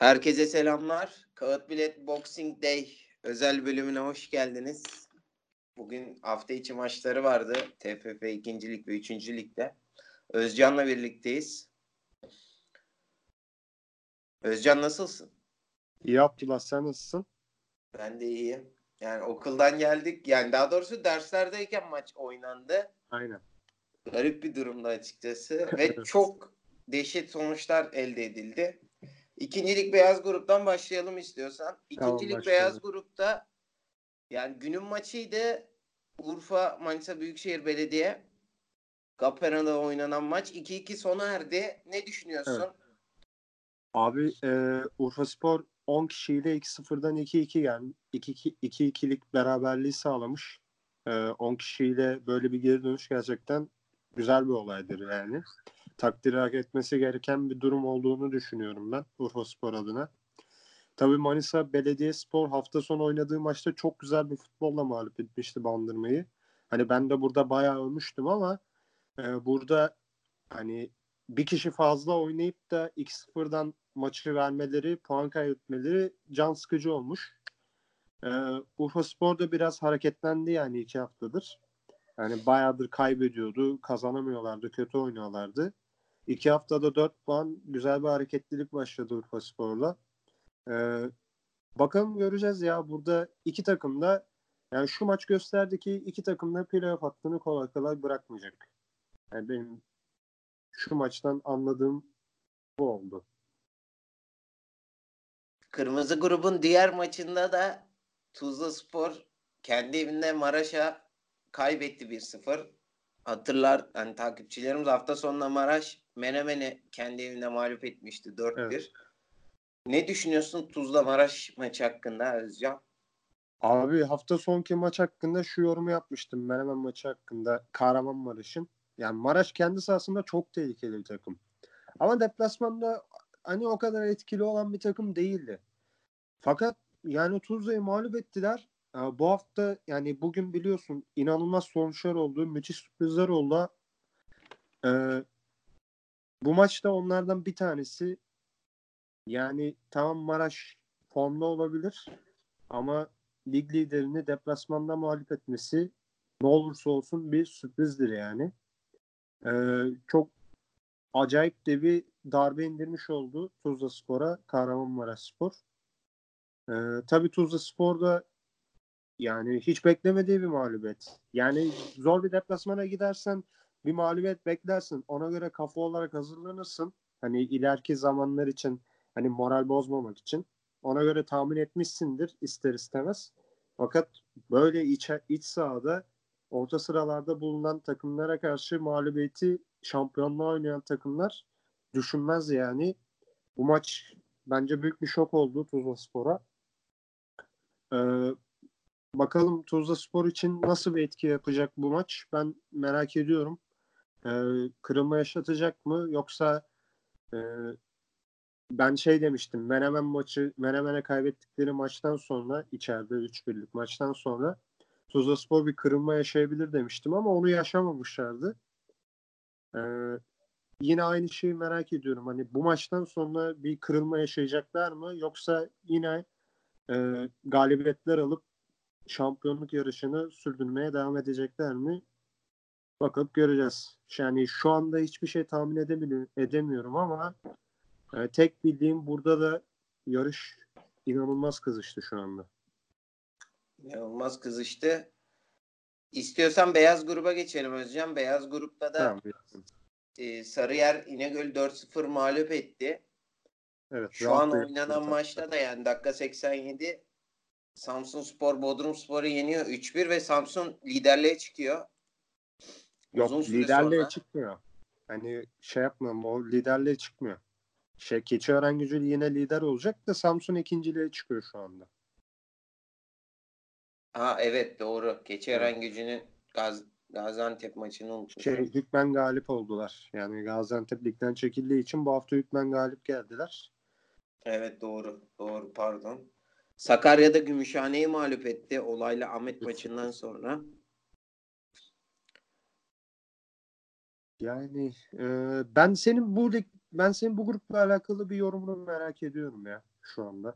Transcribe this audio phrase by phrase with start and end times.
[0.00, 1.26] Herkese selamlar.
[1.34, 5.08] Kağıt Bilet Boxing Day özel bölümüne hoş geldiniz.
[5.76, 7.52] Bugün hafta içi maçları vardı.
[7.80, 8.70] TFF 2.
[8.72, 9.10] Lig ve 3.
[9.10, 9.76] Lig'de.
[10.28, 11.68] Özcan'la birlikteyiz.
[14.42, 15.30] Özcan nasılsın?
[16.04, 17.26] İyi Abdullah sen nasılsın?
[17.98, 18.74] Ben de iyiyim.
[19.00, 20.28] Yani okuldan geldik.
[20.28, 22.92] Yani daha doğrusu derslerdeyken maç oynandı.
[23.10, 23.40] Aynen.
[24.12, 25.68] Garip bir durumda açıkçası.
[25.78, 26.54] Ve çok
[26.88, 28.89] dehşet sonuçlar elde edildi.
[29.40, 31.78] İkincilik beyaz gruptan başlayalım istiyorsan.
[31.90, 33.46] İkincilik Tamam, beyaz grupta
[34.30, 35.66] yani günün maçıydı.
[36.18, 38.22] Urfa Manisa Büyükşehir Belediye.
[39.18, 41.82] Gapera'da oynanan maç 2-2 sona erdi.
[41.86, 42.60] Ne düşünüyorsun?
[42.60, 42.74] Evet.
[43.94, 50.60] Abi e, Urfa Spor 10 kişiyle 2-0'dan 2-2 yani 2-2'lik beraberliği sağlamış.
[51.06, 53.68] E, 10 kişiyle böyle bir geri dönüş gerçekten
[54.16, 55.42] güzel bir olaydır yani.
[56.00, 60.08] Takdir hak etmesi gereken bir durum olduğunu düşünüyorum ben Urfa Spor adına.
[60.96, 66.26] Tabii Manisa Belediyespor hafta sonu oynadığı maçta çok güzel bir futbolla mağlup etmişti Bandırma'yı.
[66.68, 68.58] Hani ben de burada bayağı övmüştüm ama
[69.18, 69.96] e, burada
[70.50, 70.90] hani
[71.28, 77.40] bir kişi fazla oynayıp da 2-0'dan maçı vermeleri, puan kaybetmeleri can sıkıcı olmuş.
[78.24, 78.28] Ee,
[78.78, 81.58] Urfa Spor da biraz hareketlendi yani iki haftadır.
[82.18, 85.74] Yani bayağıdır kaybediyordu, kazanamıyorlardı, kötü oynuyorlardı.
[86.30, 89.96] İki haftada 4 puan güzel bir hareketlilik başladı Urfa Spor'la.
[90.70, 91.04] Ee,
[91.78, 94.26] bakalım göreceğiz ya burada iki takım da
[94.72, 98.68] yani şu maç gösterdi ki iki takım da playoff hattını kolay kolay bırakmayacak.
[99.32, 99.82] Yani benim
[100.72, 102.06] şu maçtan anladığım
[102.78, 103.24] bu oldu.
[105.70, 107.86] Kırmızı grubun diğer maçında da
[108.34, 109.26] Tuzla Spor
[109.62, 111.02] kendi evinde Maraş'a
[111.52, 112.66] kaybetti 1-0.
[113.24, 118.60] Hatırlar hani takipçilerimiz hafta sonunda Maraş Menemen'i kendi evinde mağlup etmişti 4-1.
[118.60, 118.90] Evet.
[119.86, 122.80] Ne düşünüyorsun Tuzla Maraş maçı hakkında Özcan?
[123.60, 126.46] Abi hafta sonki maç hakkında şu yorumu yapmıştım.
[126.46, 128.68] Menemen maçı hakkında Kahramanmaraş'ın.
[128.98, 131.38] Yani Maraş kendi sahasında çok tehlikeli bir takım.
[132.00, 133.02] Ama deplasmanda
[133.44, 135.60] hani o kadar etkili olan bir takım değildi.
[136.40, 138.68] Fakat yani Tuzla'yı mağlup ettiler.
[138.96, 142.46] Ee, Bu hafta yani bugün biliyorsun inanılmaz sonuçlar oldu.
[142.46, 143.68] Müthiş sürprizler oldu.
[144.84, 145.24] Ee,
[146.42, 148.16] bu maçta onlardan bir tanesi
[149.26, 150.76] yani tamam Maraş
[151.08, 152.06] formda olabilir
[152.70, 153.08] ama
[153.48, 155.90] lig liderini deplasmanda mağlup etmesi
[156.42, 158.52] ne olursa olsun bir sürprizdir yani.
[159.46, 160.30] Ee, çok
[161.14, 165.52] acayip de bir darbe indirmiş oldu Tuzla Spor'a Kahramanmaraş Spor.
[166.68, 166.72] Ee,
[167.06, 168.24] tabii Tuzla Spor'da
[169.18, 171.20] yani hiç beklemediği bir mağlubiyet.
[171.32, 173.44] Yani zor bir deplasmana gidersen
[173.84, 175.04] bir mağlubiyet beklersin.
[175.08, 176.92] Ona göre kafa olarak hazırlanırsın.
[177.20, 178.82] Hani ileriki zamanlar için
[179.14, 180.46] hani moral bozmamak için.
[180.82, 183.32] Ona göre tahmin etmişsindir ister istemez.
[183.76, 184.08] Fakat
[184.50, 186.04] böyle iç, iç sahada
[186.50, 191.46] orta sıralarda bulunan takımlara karşı mağlubiyeti şampiyonluğa oynayan takımlar
[191.94, 192.94] düşünmez yani.
[193.56, 194.14] Bu maç
[194.46, 196.40] bence büyük bir şok oldu Tuzla Spor'a.
[197.92, 198.34] Ee,
[199.14, 202.24] bakalım Tuzla Spor için nasıl bir etki yapacak bu maç?
[202.32, 203.58] Ben merak ediyorum.
[204.26, 204.30] Ee,
[204.82, 206.06] kırılma yaşatacak mı?
[206.10, 206.62] Yoksa
[207.34, 207.38] e,
[208.70, 209.66] ben şey demiştim.
[209.66, 214.60] Menemen maçı, Menemen'e kaybettikleri maçtan sonra içeride 3-1'lik maçtan sonra
[215.08, 218.56] Tuzla Spor bir kırılma yaşayabilir demiştim ama onu yaşamamışlardı.
[219.76, 219.80] Ee,
[220.80, 222.26] yine aynı şeyi merak ediyorum.
[222.26, 225.12] Hani bu maçtan sonra bir kırılma yaşayacaklar mı?
[225.16, 226.24] Yoksa yine
[226.90, 228.42] e, galibiyetler alıp
[229.06, 232.02] şampiyonluk yarışını sürdürmeye devam edecekler mi?
[233.00, 233.96] Bakıp göreceğiz.
[234.18, 235.76] Yani şu anda hiçbir şey tahmin
[236.36, 237.34] edemiyorum ama
[238.16, 239.62] e, tek bildiğim burada da
[240.06, 240.58] yarış
[241.06, 242.46] inanılmaz kızıştı şu anda.
[243.82, 245.10] İnanılmaz kızıştı.
[246.12, 248.16] İstiyorsan beyaz gruba geçelim Özcan.
[248.16, 249.20] Beyaz grupta da Tamam.
[250.18, 253.02] e, Sarıyer İnegöl 4-0 mağlup etti.
[253.92, 254.08] Evet.
[254.12, 257.04] Şu an oynanan maçta da yani dakika 87
[257.74, 261.86] Samsun Spor Bodrum Spor'u yeniyor 3-1 ve Samsun liderliğe çıkıyor.
[263.14, 264.08] Yok liderliğe sonra.
[264.08, 264.58] çıkmıyor.
[265.08, 267.38] Hani şey yapmıyorum o liderliğe çıkmıyor.
[267.98, 271.86] Şey Keçiören gücü yine lider olacak da Samsun ikinciliğe çıkıyor şu anda.
[274.12, 275.22] Ha evet doğru.
[275.24, 276.22] Keçiören gücünün
[276.54, 278.42] Gaz Gaziantep maçını unutmuşum.
[278.42, 280.10] Şey hükmen galip oldular.
[280.12, 283.72] Yani Gaziantep ligden çekildiği için bu hafta hükmen galip geldiler.
[284.44, 285.20] Evet doğru.
[285.38, 286.30] Doğru pardon.
[286.76, 290.60] Sakarya'da Gümüşhane'yi mağlup etti olaylı Ahmet maçından sonra.
[294.40, 295.24] Yani e,
[295.76, 300.24] ben senin bu lig ben senin bu grupla alakalı bir yorumunu merak ediyorum ya şu
[300.24, 300.54] anda.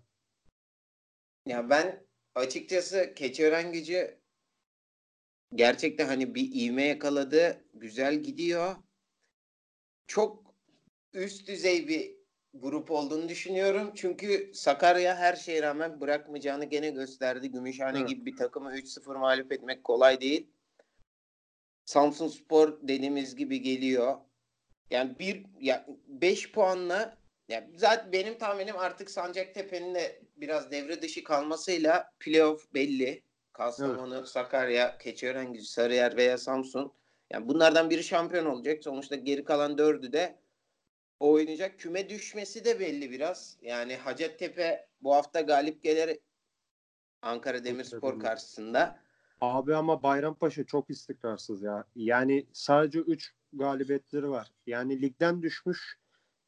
[1.47, 4.19] Ya ben açıkçası Keçiören gücü
[5.55, 7.65] gerçekten hani bir ivme yakaladı.
[7.75, 8.77] Güzel gidiyor.
[10.07, 10.55] Çok
[11.13, 12.15] üst düzey bir
[12.55, 13.93] grup olduğunu düşünüyorum.
[13.95, 17.51] Çünkü Sakarya her şeye rağmen bırakmayacağını gene gösterdi.
[17.51, 18.09] Gümüşhane Evet.
[18.09, 20.54] gibi bir takımı 3-0 mağlup etmek kolay değil.
[21.85, 24.17] Samsun Spor dediğimiz gibi geliyor.
[24.91, 27.17] Yani bir ya 5 puanla
[27.49, 33.23] ya zaten benim tahminim artık Sancaktepe'nin de biraz devre dışı kalmasıyla playoff belli.
[33.53, 36.93] Kastamonu, Sakarya, Keçiören Sarıyer veya Samsun.
[37.31, 38.85] Yani bunlardan biri şampiyon olacak.
[38.85, 40.39] Sonuçta geri kalan dördü de
[41.21, 41.79] oynayacak.
[41.79, 43.59] Küme düşmesi de belli biraz.
[43.63, 46.19] Yani Hacettepe bu hafta galip gelir
[47.23, 48.25] Ankara Demirspor Demir.
[48.25, 49.04] karşısında.
[49.41, 51.85] Abi ama Bayrampaşa çok istikrarsız ya.
[51.97, 54.51] Yani sadece 3 galibiyetleri var.
[54.67, 55.99] Yani ligden düşmüş,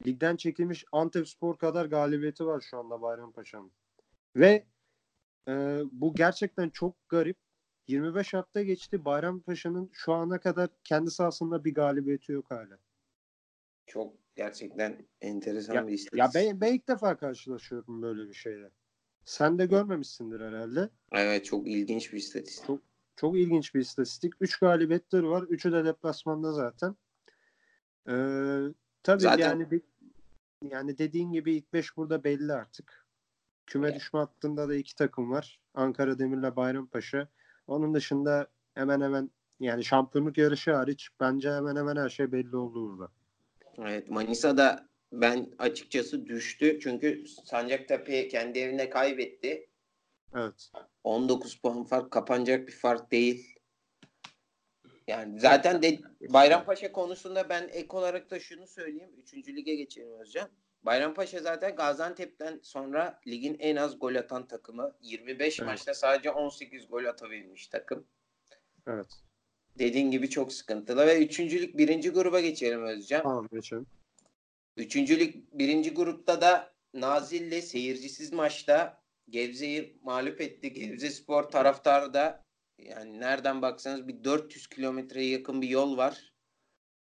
[0.07, 3.71] ligden çekilmiş Antepspor kadar galibiyeti var şu anda Bayrampaşa'nın.
[4.35, 4.65] Ve
[5.47, 7.37] e, bu gerçekten çok garip.
[7.87, 9.05] 25 hafta geçti.
[9.05, 12.77] Bayrampaşa'nın şu ana kadar kendi sahasında bir galibiyeti yok hala.
[13.85, 16.35] Çok gerçekten enteresan Ya, bir ya istatistik.
[16.35, 18.69] ben, ben ilk defa karşılaşıyorum böyle bir şeyle.
[19.27, 20.89] Sen de görmemişsindir herhalde.
[21.11, 22.67] Evet çok ilginç bir istatistik.
[22.67, 22.81] Çok
[23.15, 24.33] çok ilginç bir istatistik.
[24.41, 25.43] 3 galibiyetleri var.
[25.43, 26.95] Üçü de deplasmanda zaten.
[28.09, 28.13] Ee,
[29.03, 29.81] tabii Zaten- yani
[30.71, 33.05] yani dediğin gibi ilk 5 burada belli artık.
[33.65, 33.99] Küme Evet.
[33.99, 35.59] düşme hattında da iki takım var.
[35.73, 37.27] Ankara Demir'le Bayrampaşa.
[37.67, 42.89] Onun dışında hemen hemen yani şampiyonluk yarışı hariç bence hemen hemen her şey belli oldu
[42.89, 43.11] burada.
[43.77, 46.79] Evet Manisa'da ben açıkçası düştü.
[46.79, 49.69] Çünkü Sancaktepe kendi evinde kaybetti.
[50.35, 50.71] Evet.
[51.03, 53.55] 19 puan fark kapanacak bir fark değil.
[55.07, 55.99] Yani zaten de
[56.29, 59.11] Bayrampaşa konusunda ben ek olarak da şunu söyleyeyim.
[59.17, 60.49] Üçüncü lige geçelim Özcan.
[60.83, 64.95] Bayrampaşa zaten Gaziantep'ten sonra ligin en az gol atan takımı.
[65.01, 65.69] 25 Evet.
[65.69, 68.07] maçta sadece 18 gol atabilmiş takım.
[68.87, 69.07] Evet.
[69.79, 73.23] Dediğin gibi çok sıkıntılı ve üçüncülük birinci gruba geçelim Özcan.
[73.23, 73.87] Tamam geçelim.
[74.77, 80.73] Üçüncülük birinci grupta da Nazilli seyircisiz maçta Gebze'yi mağlup etti.
[80.73, 82.45] Gebze Spor taraftarı da
[82.77, 86.33] yani nereden baksanız bir 400 kilometreye yakın bir yol var.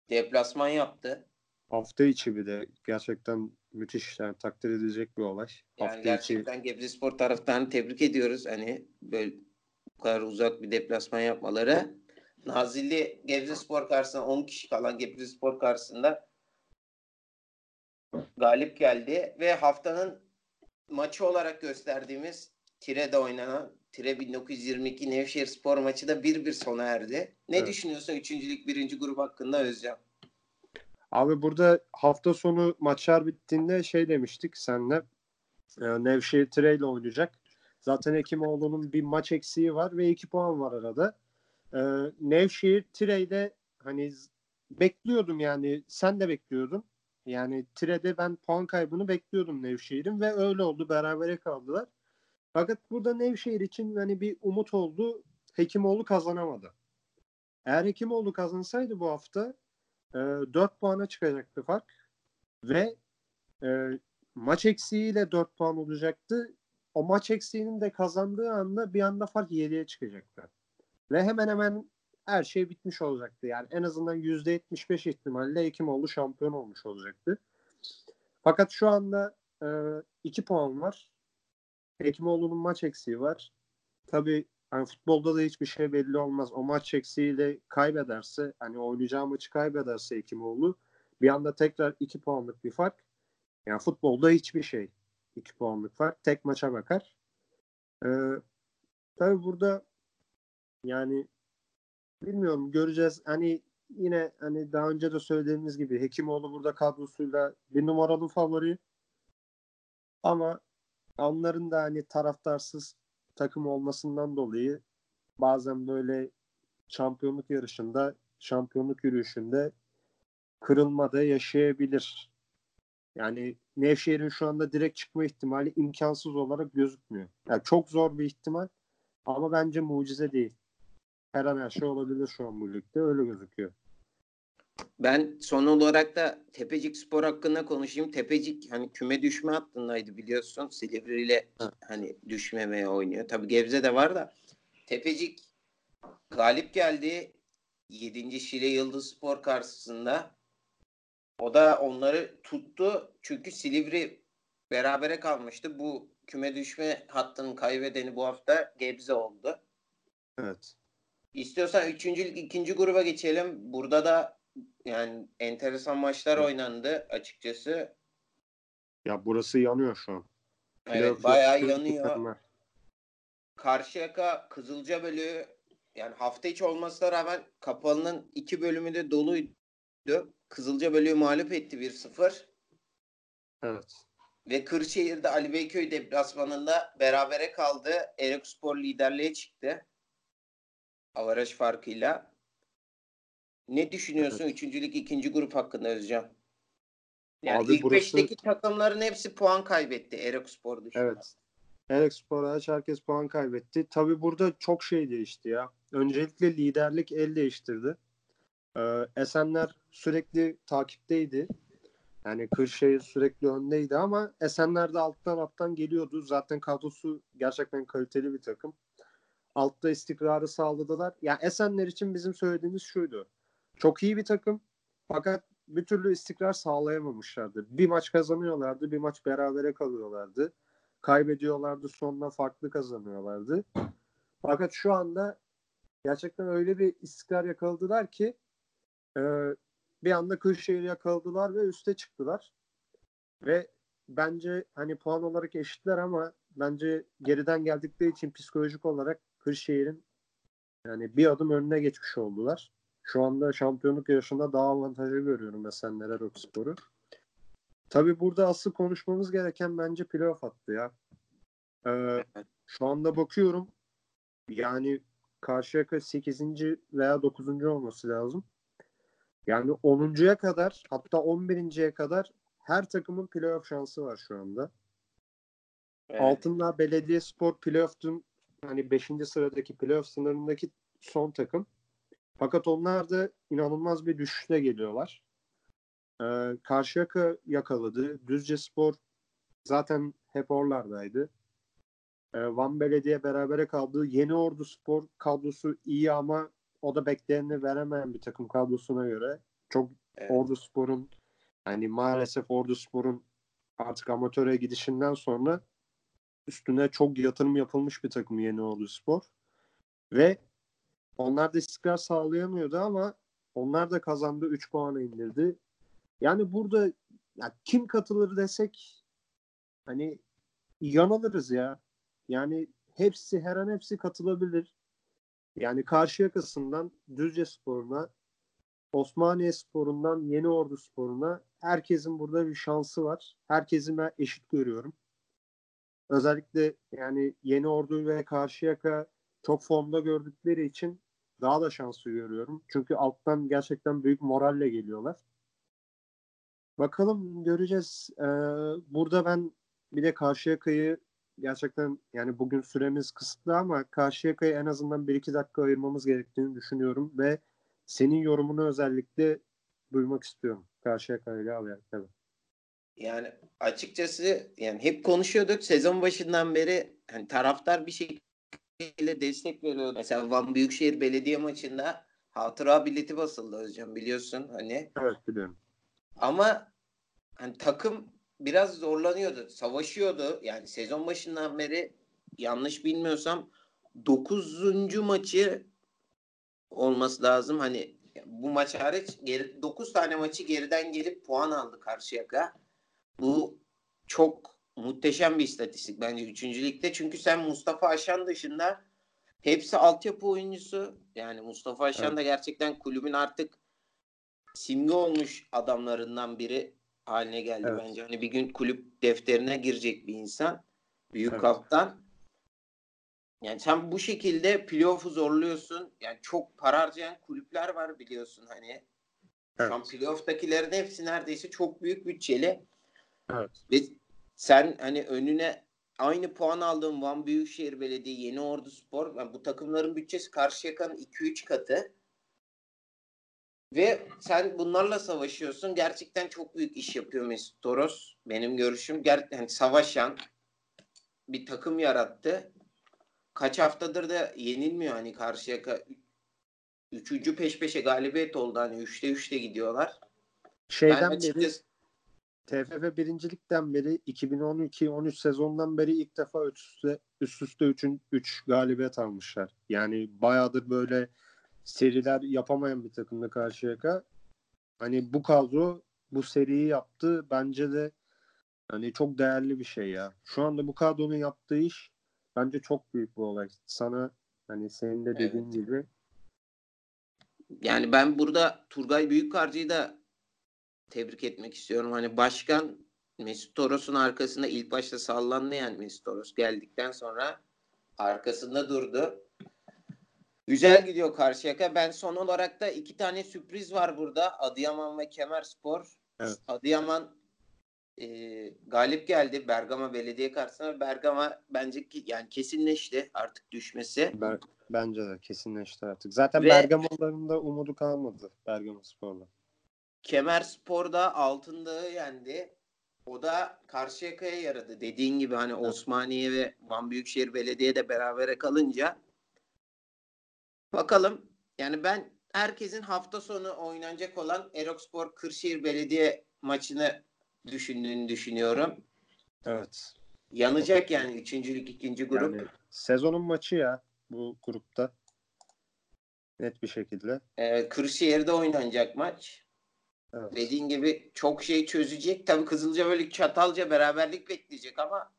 [0.10, 1.30] Deplasman yaptı.
[1.70, 5.48] Hafta içi bir de gerçekten müthiş yani takdir edilecek bir olay.
[5.78, 8.46] Yani Hafta içi gerçekten Gebze Spor taraftarını tebrik ediyoruz.
[8.46, 9.34] Hani böyle
[9.98, 11.96] bu kadar uzak bir deplasman yapmaları.
[12.46, 16.25] Nazilli Gebze Spor karşısında 10 kişi kalan Gebze Spor karşısında
[18.38, 20.20] galip geldi ve haftanın
[20.90, 27.36] maçı olarak gösterdiğimiz Tire'de oynanan Tire 1922 Nevşehir Spor maçı da 1-1 sona erdi.
[27.50, 27.68] Ne Evet.
[27.68, 28.32] düşünüyorsun 3.
[28.68, 29.98] birinci grup hakkında Özcan?
[31.12, 35.02] Abi burada hafta sonu maçlar bittiğinde şey demiştik senle.
[35.82, 37.34] E, Nevşehir Tire ile oynayacak.
[37.82, 41.18] Zaten Hekimoğlu'nun bir maç eksiği var ve 2 puan var arada.
[41.74, 41.80] E,
[42.22, 44.12] Nevşehir Tire ile hani
[44.72, 46.84] bekliyordum yani sen de bekliyordun.
[47.26, 50.90] Yani Tire'de ben puan kaybını bekliyordum Nevşehir'in ve öyle oldu.
[50.90, 51.90] Berabere kaldılar.
[52.54, 55.24] Fakat burada Nevşehir için hani bir umut oldu.
[55.54, 56.74] Hekimoğlu kazanamadı.
[57.66, 59.54] Eğer Hekimoğlu kazansaydı bu hafta
[60.14, 61.94] e, 4 puana çıkacaktı fark
[62.64, 62.96] ve
[63.64, 64.00] e,
[64.36, 66.56] maç eksiğiyle 4 puan olacaktı.
[66.94, 70.50] O maç eksiğinin de kazandığı anda bir anda fark 7'ye çıkacaktı.
[71.12, 71.90] Ve hemen hemen
[72.26, 73.48] her şey bitmiş olacaktı.
[73.48, 77.38] Yani en azından %75 ihtimalle Hekimoğlu şampiyon olmuş olacaktı.
[78.42, 79.36] Fakat şu anda
[80.24, 81.10] 2 puan var.
[81.98, 83.54] Hekimoğlu'nun maç eksiği var.
[84.08, 86.54] Tabii hani futbolda da hiçbir şey belli olmaz.
[86.54, 90.78] O maç eksiğiyle kaybederse hani oynayacağı maçı kaybederse Hekimoğlu
[91.22, 93.04] bir anda tekrar 2 puanlık bir fark.
[93.66, 94.92] Yani futbolda hiçbir şey
[95.36, 96.24] 2 puanlık fark.
[96.24, 97.16] Tek maça bakar.
[98.06, 98.10] Ee,
[99.18, 99.86] tabii burada
[100.84, 101.28] yani
[102.22, 103.22] bilmiyorum göreceğiz.
[103.26, 108.78] Hani yine hani daha önce de söylediğimiz gibi Hekimoğlu burada kadrosuyla bir numaralı favori.
[110.24, 110.60] Ama
[111.18, 112.96] onların da hani taraftarsız
[113.36, 114.82] takım olmasından dolayı
[115.40, 116.32] bazen böyle
[116.88, 119.72] şampiyonluk yarışında, şampiyonluk yürüyüşünde
[120.60, 122.32] kırılma da yaşayabilir.
[123.16, 127.30] Yani Nevşehir'in şu anda direkt çıkma ihtimali imkansız olarak gözükmüyor.
[127.50, 128.68] Yani çok zor bir ihtimal
[129.26, 130.54] ama bence mucize değil.
[131.36, 133.02] Her an her şey olabilir şu an bu ligde.
[133.02, 133.74] Öyle gözüküyor.
[135.00, 138.12] Ben son olarak da Tepecik Spor hakkında konuşayım.
[138.12, 140.70] Tepecik hani küme düşme hattındaydı biliyorsun.
[140.70, 141.50] Silivri ile
[141.88, 143.28] hani düşmemeye oynuyor.
[143.28, 144.34] Tabii Gebze de var da.
[144.88, 145.40] Tepecik
[146.30, 147.34] galip geldi.
[147.90, 148.40] 7.
[148.40, 150.32] Şile Yıldız Spor karşısında.
[151.40, 153.12] O da onları tuttu.
[153.22, 154.22] Çünkü Silivri
[154.72, 155.80] berabere kalmıştı.
[155.80, 159.60] Bu küme düşme hattının kaybedeni bu hafta Gebze oldu.
[160.40, 160.76] Evet.
[161.36, 163.74] İstiyorsan üçüncülük ikinci gruba geçelim.
[163.74, 164.40] Burada da
[164.86, 167.96] yani enteresan maçlar oynandı açıkçası.
[169.06, 170.26] Ya burası yanıyor şu an.
[170.88, 172.36] Evet Playoff bayağı yanıyor.
[173.56, 175.46] Karşıyaka Kızılca bölüğü
[175.96, 180.34] yani hafta içi olmasına rağmen kapalının iki bölümü de doluydu.
[180.50, 182.46] Kızılca bölüğü mağlup etti 1-0.
[183.64, 183.94] Evet.
[184.50, 187.94] Ve Kırşehir'de Ali Beyköy deplasmanında berabere kaldı.
[188.20, 189.86] Erekspor liderliğe çıktı.
[191.16, 192.32] Avaraj farkıyla.
[193.68, 194.54] Ne düşünüyorsun Evet.
[194.54, 196.28] üçüncülük ikinci grup hakkında Özcan?
[197.44, 201.04] Yani Abi ilk burası- beşteki takımların hepsi puan kaybetti Erekspor dışında.
[201.04, 201.34] Evet.
[201.90, 203.88] Erek Spor hariç herkes puan kaybetti.
[203.90, 205.70] Tabi burada çok şey değişti ya.
[205.92, 207.98] Öncelikle liderlik el değiştirdi.
[208.78, 208.82] Ee,
[209.18, 211.48] Esenler sürekli takipteydi.
[212.26, 216.22] Yani Kırşehir sürekli öndeydi ama Esenler de alttan alttan geliyordu.
[216.22, 218.74] Zaten kadrosu gerçekten kaliteli bir takım.
[219.56, 221.14] Altta istikrarı sağladılar.
[221.22, 223.28] Yani Esenler için bizim söylediğimiz şuydu.
[223.76, 224.62] Çok iyi bir takım
[225.08, 227.66] fakat bir türlü istikrar sağlayamamışlardı.
[227.70, 230.54] Bir maç kazanıyorlardı, bir maç berabere kalıyorlardı.
[231.02, 233.64] Kaybediyorlardı, sonunda farklı kazanıyorlardı.
[234.42, 235.40] Fakat şu anda
[236.06, 238.38] gerçekten öyle bir istikrar yakaladılar ki
[239.18, 239.22] e,
[240.04, 242.54] bir anda Kırşehir'i yakaladılar ve üste çıktılar.
[243.42, 243.68] Ve
[244.10, 250.04] bence hani puan olarak eşitler ama bence geriden geldikleri için psikolojik olarak Kırşehir'in
[250.86, 252.72] yani bir adım önüne geçmiş oldular.
[253.04, 256.76] Şu anda şampiyonluk yarışında daha avantajlı görüyorum Esenler Erokspor'u.
[257.90, 260.92] Tabii burada asıl konuşmamız gereken bence playoff hattı ya.
[261.88, 262.24] Ee,
[262.66, 263.68] şu anda bakıyorum
[264.50, 265.02] yani
[265.42, 266.42] Karşıyaka 8.
[266.94, 267.64] veya 9.
[267.64, 268.44] olması lazım.
[269.48, 274.72] Yani 10.ya kadar hatta 11.ye kadar her takımın playoff şansı var şu anda.
[276.10, 276.22] Evet.
[276.22, 278.24] Altınlar Belediyespor playoff'un
[278.68, 279.12] hani 5.
[279.26, 280.70] sıradaki playoff sınırındaki
[281.02, 281.66] son takım.
[282.38, 285.22] Fakat onlar da inanılmaz bir düşüşle geliyorlar.
[286.22, 288.28] Ee, Karşıyaka yakaladı.
[288.28, 288.94] Düzce Spor
[289.64, 291.30] zaten hep oralardaydı.
[292.34, 294.06] Ee, Van Belediye berabere kaldı.
[294.06, 296.50] Yeni Ordu Spor kadrosu iyi ama
[296.82, 299.40] o da bekleneni veremeyen bir takım kadrosuna göre.
[299.70, 300.32] Çok Evet.
[300.32, 301.10] Ordu Spor'un
[301.66, 303.24] hani maalesef Ordu Spor'un
[303.78, 305.62] artık amatöre gidişinden sonra
[306.48, 309.22] üstüne çok yatırım yapılmış bir takım Yeni Ordu Spor.
[310.14, 310.38] Ve
[311.18, 313.14] onlar da istikrar sağlayamıyordu ama
[313.56, 315.60] onlar da kazandı 3 puana indirdi.
[316.22, 316.92] Yani burada
[317.36, 319.04] ya kim katılır desek
[319.86, 320.20] hani
[320.82, 321.80] yanılırız ya.
[322.28, 324.74] Yani hepsi her an hepsi katılabilir.
[325.56, 328.10] Yani karşı yakasından Düzce Spor'una
[328.92, 333.38] Osmaniye Spor'undan Yeni Ordu Spor'una herkesin burada bir şansı var.
[333.48, 334.94] Herkesi ben eşit görüyorum.
[336.10, 339.08] Özellikle yani Yeni Ordu ve Karşıyaka
[339.44, 341.02] çok formda gördükleri için
[341.42, 342.64] daha da şanslı görüyorum.
[342.68, 345.26] Çünkü alttan gerçekten büyük moralle geliyorlar.
[346.78, 348.10] Bakalım göreceğiz.
[348.20, 348.24] Ee,
[348.88, 349.52] burada ben
[349.94, 350.98] bir de Karşıyaka'yı
[351.40, 357.40] gerçekten yani bugün süremiz kısıtlı ama Karşıyaka'yı en azından 1-2 dakika ayırmamız gerektiğini düşünüyorum ve
[357.86, 359.40] senin yorumunu özellikle
[359.94, 360.68] duymak istiyorum.
[360.84, 362.10] Karşıyaka ile alakalı.
[362.98, 369.94] Yani açıkçası yani hep konuşuyorduk sezon başından beri hani taraftar bir şekilde destek veriyordu.
[369.96, 374.92] Mesela Van Büyükşehir Belediye maçında hatıra bileti basıldı Özcan biliyorsun hani.
[375.02, 375.58] Evet biliyorum.
[376.18, 376.72] Ama
[377.36, 379.50] hani takım biraz zorlanıyordu.
[379.50, 380.40] Savaşıyordu.
[380.44, 381.94] Yani sezon başından beri
[382.38, 383.50] yanlış bilmiyorsam
[384.06, 384.96] 9.
[384.96, 385.68] maçı
[386.70, 387.60] olması lazım.
[387.60, 392.54] Hani bu maç hariç geri, 9 tane maçı geriden gelip puan aldı Karşıyaka.
[393.20, 393.60] Bu
[394.08, 396.44] çok muhteşem bir istatistik bence 3.
[396.44, 396.94] ligde.
[396.94, 398.82] Çünkü sen Mustafa Aşan dışında
[399.42, 400.98] hepsi altyapı oyuncusu.
[401.16, 402.18] Yani Mustafa Aşan Evet.
[402.18, 403.58] da gerçekten kulübün artık
[404.56, 407.82] simge olmuş adamlarından biri haline geldi Evet.
[407.86, 408.02] bence.
[408.02, 410.64] Hani bir gün kulüp defterine girecek bir insan.
[411.14, 411.42] Büyük Evet.
[411.42, 412.06] kaptan.
[413.42, 415.94] Yani sen bu şekilde playoff'u zorluyorsun.
[416.02, 418.84] Yani çok para harcayan kulüpler var biliyorsun hani.
[419.58, 419.92] Şu an Evet.
[419.92, 422.66] playoff'takilerin hepsi neredeyse çok büyük bütçeli.
[423.34, 423.52] Evet.
[423.72, 423.78] Ve
[424.36, 425.66] sen hani önüne
[425.98, 431.46] aynı puan aldığın Van Büyükşehir Belediye, Yeni Ordu Spor, yani bu takımların bütçesi Karşıyaka'nın 2-3
[431.46, 431.92] katı.
[433.74, 435.76] Ve sen bunlarla savaşıyorsun.
[435.76, 438.14] Gerçekten çok büyük iş yapıyor Mesut Toros.
[438.26, 439.04] Benim görüşüm.
[439.04, 440.18] Ger yani savaşan
[441.30, 442.52] bir takım yarattı.
[443.34, 445.84] Kaç haftadır da yenilmiyor hani Karşıyaka.
[446.92, 448.60] Üçüncü peş peşe galibiyet oldu.
[448.60, 450.00] Hani üçte üçte gidiyorlar.
[450.70, 451.64] Şeyden ben beri açıkçası
[452.46, 459.00] TFF birincilikten beri 2012-13 sezondan beri ilk defa üst üste üst üste 3 3 galibiyet
[459.00, 459.56] almışlar.
[459.70, 461.10] Yani bayağıdır böyle
[461.64, 464.04] seriler yapamayan bir takımla karşıyaka.
[464.80, 467.26] Hani bu kadro bu seriyi yaptı.
[467.32, 467.92] Bence de
[468.72, 470.14] hani çok değerli bir şey ya.
[470.24, 471.92] Şu anda bu kadronun yaptığı iş
[472.36, 473.48] bence çok büyük bir olay.
[473.66, 474.12] Sana
[474.48, 475.54] hani senin de dediğin Evet.
[475.54, 475.86] gibi
[477.62, 479.98] yani ben burada Turgay Büyükkarcı'yı da
[480.96, 481.92] tebrik etmek istiyorum.
[481.92, 482.78] Hani başkan
[483.20, 487.42] Mesut Toros'un arkasında ilk başta sallandı yani Mesut Toros geldikten sonra
[487.98, 489.24] arkasında durdu.
[490.48, 491.76] Güzel gidiyor Karşıyaka.
[491.76, 494.40] Ben son olarak da iki tane sürpriz var burada.
[494.40, 495.98] Adıyaman ve Kemerspor.
[496.20, 496.38] Evet.
[496.48, 497.16] Adıyaman
[497.98, 498.08] e,
[498.68, 500.80] galip geldi Bergama Belediye karşısında.
[500.80, 504.12] Bergama bence ki, yani kesinleşti artık düşmesi.
[504.14, 506.14] ben, bence de kesinleşti artık.
[506.14, 509.28] Zaten Ve- Bergamo'ların da umudu kalmadı Bergamo Spor'la.
[510.06, 512.50] Kemerspor'da Altındağı yendi.
[513.06, 514.82] O da Karşıyaka'ya yaradı.
[514.82, 518.98] Dediğin gibi hani Osmaniye ve Van Büyükşehir Belediye de berabere kalınca
[520.74, 521.22] bakalım.
[521.60, 527.04] Yani ben herkesin hafta sonu oynanacak olan Erokspor Kırşehir Belediye maçını
[527.48, 528.84] düşündüğünü düşünüyorum.
[529.46, 529.94] Evet.
[530.32, 532.36] Yanacak yani üçüncülük ikinci grup.
[532.36, 534.94] Yani sezonun maçı ya bu grupta.
[536.40, 537.20] Net bir şekilde.
[537.38, 539.45] Ee, Kırşehir'de oynanacak maç.
[540.16, 540.36] Evet.
[540.36, 542.28] Dediğin gibi çok şey çözecek.
[542.28, 545.12] Tabii Kızılca böyle Çatalca beraberlik bekleyecek ama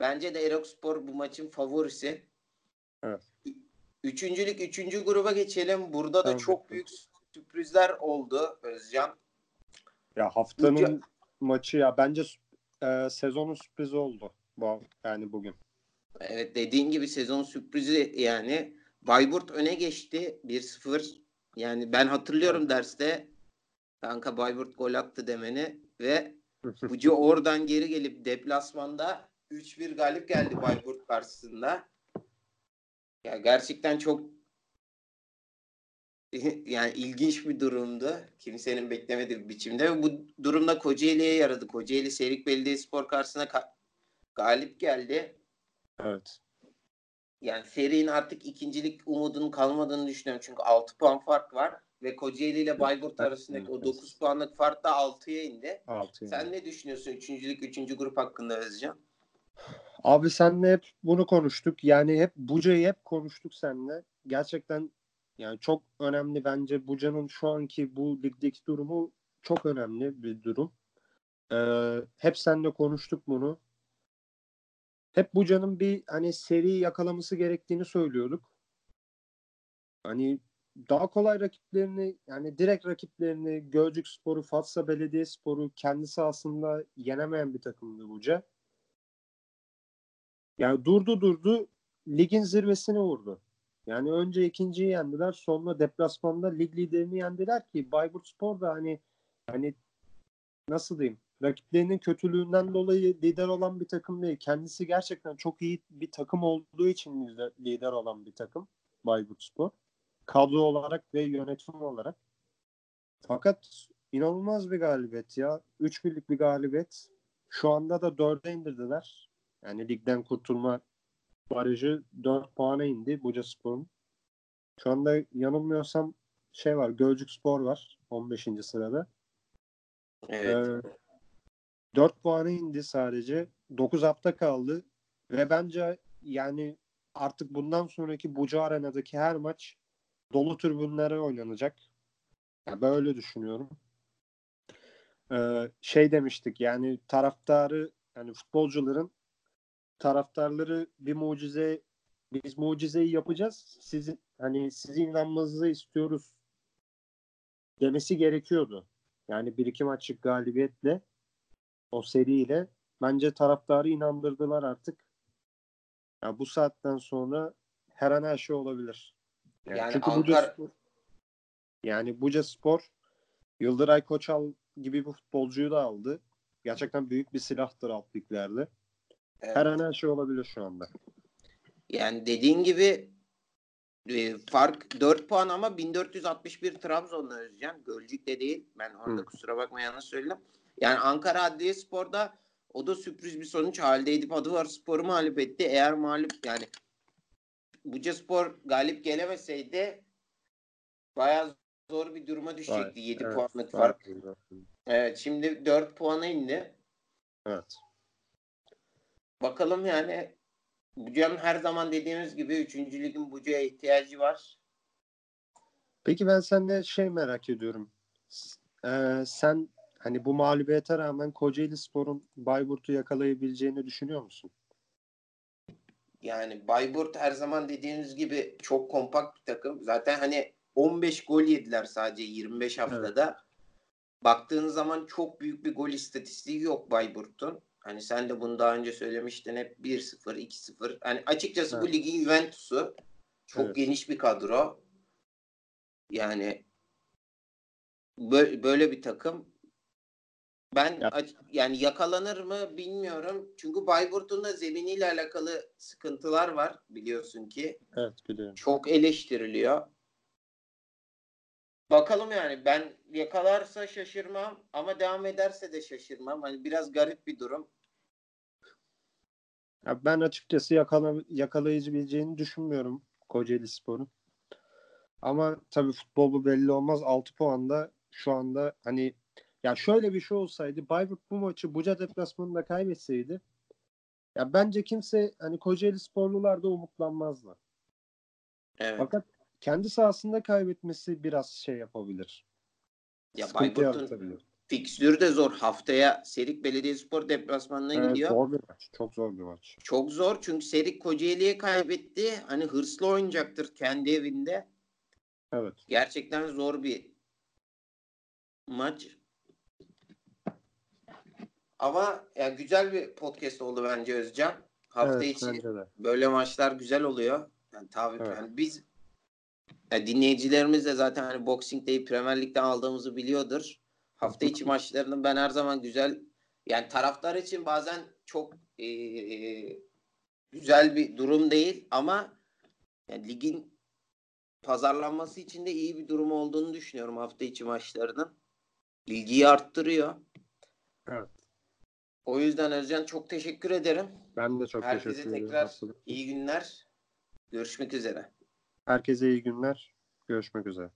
[0.00, 2.22] bence de Erokspor bu maçın favorisi.
[3.02, 3.20] Evet.
[4.04, 5.92] Üçüncülük, üçüncü gruba geçelim.
[5.92, 6.38] Burada da Tamam.
[6.38, 6.88] çok büyük
[7.34, 9.16] sürprizler oldu Özcan.
[10.16, 11.00] Ya haftanın Üçü-
[11.40, 12.22] maçı ya bence
[12.82, 14.32] e, sezonun sürprizi oldu.
[14.56, 15.54] Bu yani bugün.
[16.20, 21.16] Evet dediğin gibi sezon sürprizi yani Bayburt öne geçti 1-0.
[21.56, 23.26] Yani ben hatırlıyorum derste
[24.00, 26.34] kanka Bayburt gol attı demeni ve
[26.82, 31.88] Bucu oradan geri gelip deplasmanda 3-1 galip geldi Bayburt karşısında.
[33.24, 34.20] Ya gerçekten çok
[36.66, 38.16] yani ilginç bir durumdu.
[38.38, 39.90] Kimsenin beklemediği bir biçimde.
[39.92, 41.66] Ve bu durumda Kocaeli'ye yaradı.
[41.66, 43.68] Kocaeli Serik Belediyespor karşısına ka-
[44.34, 45.40] galip geldi.
[46.00, 46.38] evet.
[47.40, 50.42] Yani serinin artık ikincilik umudunun kalmadığını düşünüyorum.
[50.46, 51.80] Çünkü 6 puan fark var.
[52.02, 55.82] Ve Kocaeli ile Bayburt arasındaki o 9 puanlık fark da 6'ya indi.
[55.86, 58.98] 6 Sen ne düşünüyorsun üçüncülük, üçüncü grup hakkında Özcan?
[60.02, 61.84] Abi senle hep bunu konuştuk.
[61.84, 64.04] Yani hep Buca'yı hep konuştuk seninle.
[64.26, 64.90] Gerçekten
[65.38, 70.72] yani çok önemli bence Buca'nın şu anki bu ligdeki durumu çok önemli bir durum.
[71.52, 73.60] Ee, hep seninle konuştuk bunu.
[75.12, 78.52] Hep Buca'nın bir hani seri yakalaması gerektiğini söylüyorduk.
[80.02, 80.40] Hani
[80.88, 88.08] daha kolay rakiplerini yani direkt rakiplerini Gölcük Sporu, Fatsa Belediyespor'u kendi sahasında yenemeyen bir takımdı
[88.08, 88.42] Buca.
[90.58, 91.66] Yani durdu durdu
[92.08, 93.40] ligin zirvesine vurdu.
[93.86, 99.00] Yani önce ikinciyi yendiler sonra deplasmanda lig liderini yendiler ki Bayburt Spor da hani
[99.50, 99.74] hani
[100.68, 104.36] nasıl diyeyim rakiplerinin kötülüğünden dolayı lider olan bir takım değil.
[104.36, 108.68] Kendisi gerçekten çok iyi bir takım olduğu için lider olan bir takım
[109.04, 109.70] Bayburt Spor.
[110.26, 112.16] Kadro olarak ve yönetim olarak.
[113.28, 115.60] Fakat inanılmaz bir galibiyet ya.
[115.80, 117.08] 3 birlik bir galibiyet.
[117.48, 119.30] Şu anda da 4'e indirdiler.
[119.64, 120.80] Yani ligden kurtulma
[121.50, 123.88] barajı 4 puana indi Buca Spor'un.
[124.82, 126.14] Şu anda yanılmıyorsam
[126.52, 128.48] şey var Gölcük Spor var 15.
[128.62, 129.06] sırada.
[130.28, 130.84] Evet.
[130.84, 130.88] Ee,
[131.96, 133.48] 4 puana indi sadece.
[133.78, 134.84] 9 hafta kaldı.
[135.30, 136.76] Ve bence yani
[137.14, 139.76] artık bundan sonraki Buca Arena'daki her maç
[140.32, 141.76] dolu tribünlere oynanacak.
[142.68, 143.70] Ya böyle düşünüyorum.
[145.32, 149.10] Ee, şey demiştik yani taraftarı yani futbolcuların
[149.98, 151.82] taraftarları bir mucize
[152.32, 153.78] biz mucizeyi yapacağız.
[153.80, 156.34] Sizin hani sizi inanmanızı istiyoruz
[157.80, 158.86] demesi gerekiyordu.
[159.28, 161.00] Yani bir iki maçlık galibiyetle
[161.92, 162.68] o seriyle
[163.02, 165.04] bence taraftarı inandırdılar artık.
[166.22, 167.54] Ya bu saatten sonra
[167.88, 169.15] her an her şey olabilir.
[169.66, 170.68] Yani, Yani çünkü Ankara- Buca Spor,
[171.84, 172.90] yani Buca Spor
[173.60, 174.52] Yıldıray Koçal
[174.82, 176.20] gibi bir futbolcuyu da aldı.
[176.64, 178.68] Gerçekten büyük bir silahtır alt liglerde.
[179.42, 179.56] evet.
[179.56, 180.88] Her an her şey olabilir şu anda.
[181.88, 183.10] Yani dediğin gibi
[184.08, 187.82] e, fark 4 puan ama 1461 Trabzon'la Özcan.
[187.84, 188.64] Gölcük de değil.
[188.78, 189.24] Ben orada Hı.
[189.24, 190.36] kusura bakma yanlış söyledim.
[190.80, 192.38] Yani Ankara Adliye Spor'da
[192.74, 195.64] o da sürpriz bir sonuç halde edip Adıvar Spor'u mağlup etti.
[195.64, 196.64] Eğer mağlup yani
[197.86, 200.04] Buca Spor galip gelemeseydi
[201.16, 201.56] bayağı
[201.90, 203.00] zor bir duruma düşecekti.
[203.00, 204.06] 7 evet, puanlık fark.
[204.86, 206.74] Evet şimdi 4 puana indi.
[207.46, 207.76] Evet.
[209.42, 210.34] Bakalım yani
[210.96, 212.76] Buca'nın her zaman dediğimiz gibi 3.
[212.76, 214.58] ligin Buca'ya ihtiyacı var.
[216.04, 217.90] Peki ben senden şey merak ediyorum.
[218.84, 219.68] Ee, sen
[219.98, 224.50] hani bu mağlubiyete rağmen Kocaeli Spor'un Bayburt'u yakalayabileceğini düşünüyor musun?
[226.26, 229.84] Yani Bayburt her zaman dediğimiz gibi çok kompakt bir takım.
[229.84, 233.36] Zaten hani 15 gol yediler sadece 25 haftada.
[234.22, 237.60] Baktığın zaman çok büyük bir gol istatistiği yok Bayburt'un.
[237.78, 240.98] Hani sen de bunu daha önce söylemiştin hep 1-0, 2-0.
[241.00, 241.94] Hani açıkçası bu Evet.
[241.94, 242.96] ligin Juventus'u.
[243.46, 243.76] Çok Evet.
[243.76, 244.84] geniş bir kadro.
[246.10, 246.64] Yani
[248.18, 249.48] bö- böyle bir takım.
[250.76, 253.48] Ben Ya- yani yakalanır mı bilmiyorum.
[253.56, 257.78] Çünkü Bayburt'un da zeminiyle alakalı sıkıntılar var biliyorsun ki.
[257.96, 258.54] Evet biliyorum.
[258.54, 259.86] Çok eleştiriliyor.
[261.90, 266.42] Bakalım yani ben yakalarsa şaşırmam ama devam ederse de şaşırmam.
[266.42, 267.68] Hani biraz garip bir durum.
[269.86, 274.08] Ya ben açıkçası yakala, yakalayabileceğini düşünmüyorum Kocaeli Spor'un.
[275.22, 277.00] Ama tabii futbol bu belli olmaz.
[277.02, 279.14] 6 puanda şu anda hani
[279.62, 283.40] ya şöyle bir şey olsaydı Bayburt bu maçı Buca deplasmanında kaybetseydi
[284.36, 287.56] ya bence kimse hani Kocaeli Sporlular da umutlanmazdı.
[288.78, 288.98] Evet.
[288.98, 289.24] Fakat
[289.60, 292.46] kendi sahasında kaybetmesi biraz şey yapabilir.
[293.34, 294.38] Ya Bayburt'un
[294.68, 295.52] fikstürü de zor.
[295.52, 298.30] Haftaya Serik Belediyespor deplasmanına Evet, gidiyor.
[298.30, 298.90] zor bir maç.
[298.92, 299.76] Çok zor bir maç.
[299.84, 302.36] Çok zor çünkü Serik Kocaeli'ye kaybetti.
[302.46, 304.68] Hani hırslı oynayacaktır kendi evinde.
[305.52, 305.74] Evet.
[305.88, 307.06] Gerçekten zor bir
[308.66, 309.15] maç.
[311.78, 314.54] Ama ya güzel bir podcast oldu bence Özcan.
[314.88, 315.62] Hafta evet, içi
[315.98, 317.50] böyle maçlar güzel oluyor.
[317.72, 318.36] Yani tabii Evet.
[318.36, 318.84] yani biz
[319.92, 323.80] ya dinleyicilerimiz de zaten hani Boxing Day'i Premier Lig'den aldığımızı biliyordur.
[324.16, 326.20] Hafta içi maçlarının ben her zaman güzel
[326.66, 329.82] yani taraftar için bazen çok eee,
[330.52, 332.32] güzel bir durum değil ama
[333.08, 333.78] yani ligin
[334.62, 338.36] pazarlanması için de iyi bir durum olduğunu düşünüyorum hafta içi maçlarının.
[339.06, 340.14] İlgiyi arttırıyor.
[341.08, 341.35] Evet.
[342.26, 344.06] O yüzden Özcan çok teşekkür ederim.
[344.36, 345.44] Ben de çok Herkese teşekkür ederim.
[345.46, 345.96] tekrar Hastalık.
[346.06, 346.86] iyi günler.
[347.50, 348.30] Görüşmek üzere.
[348.84, 349.94] Herkese iyi günler.
[350.28, 350.90] Görüşmek üzere.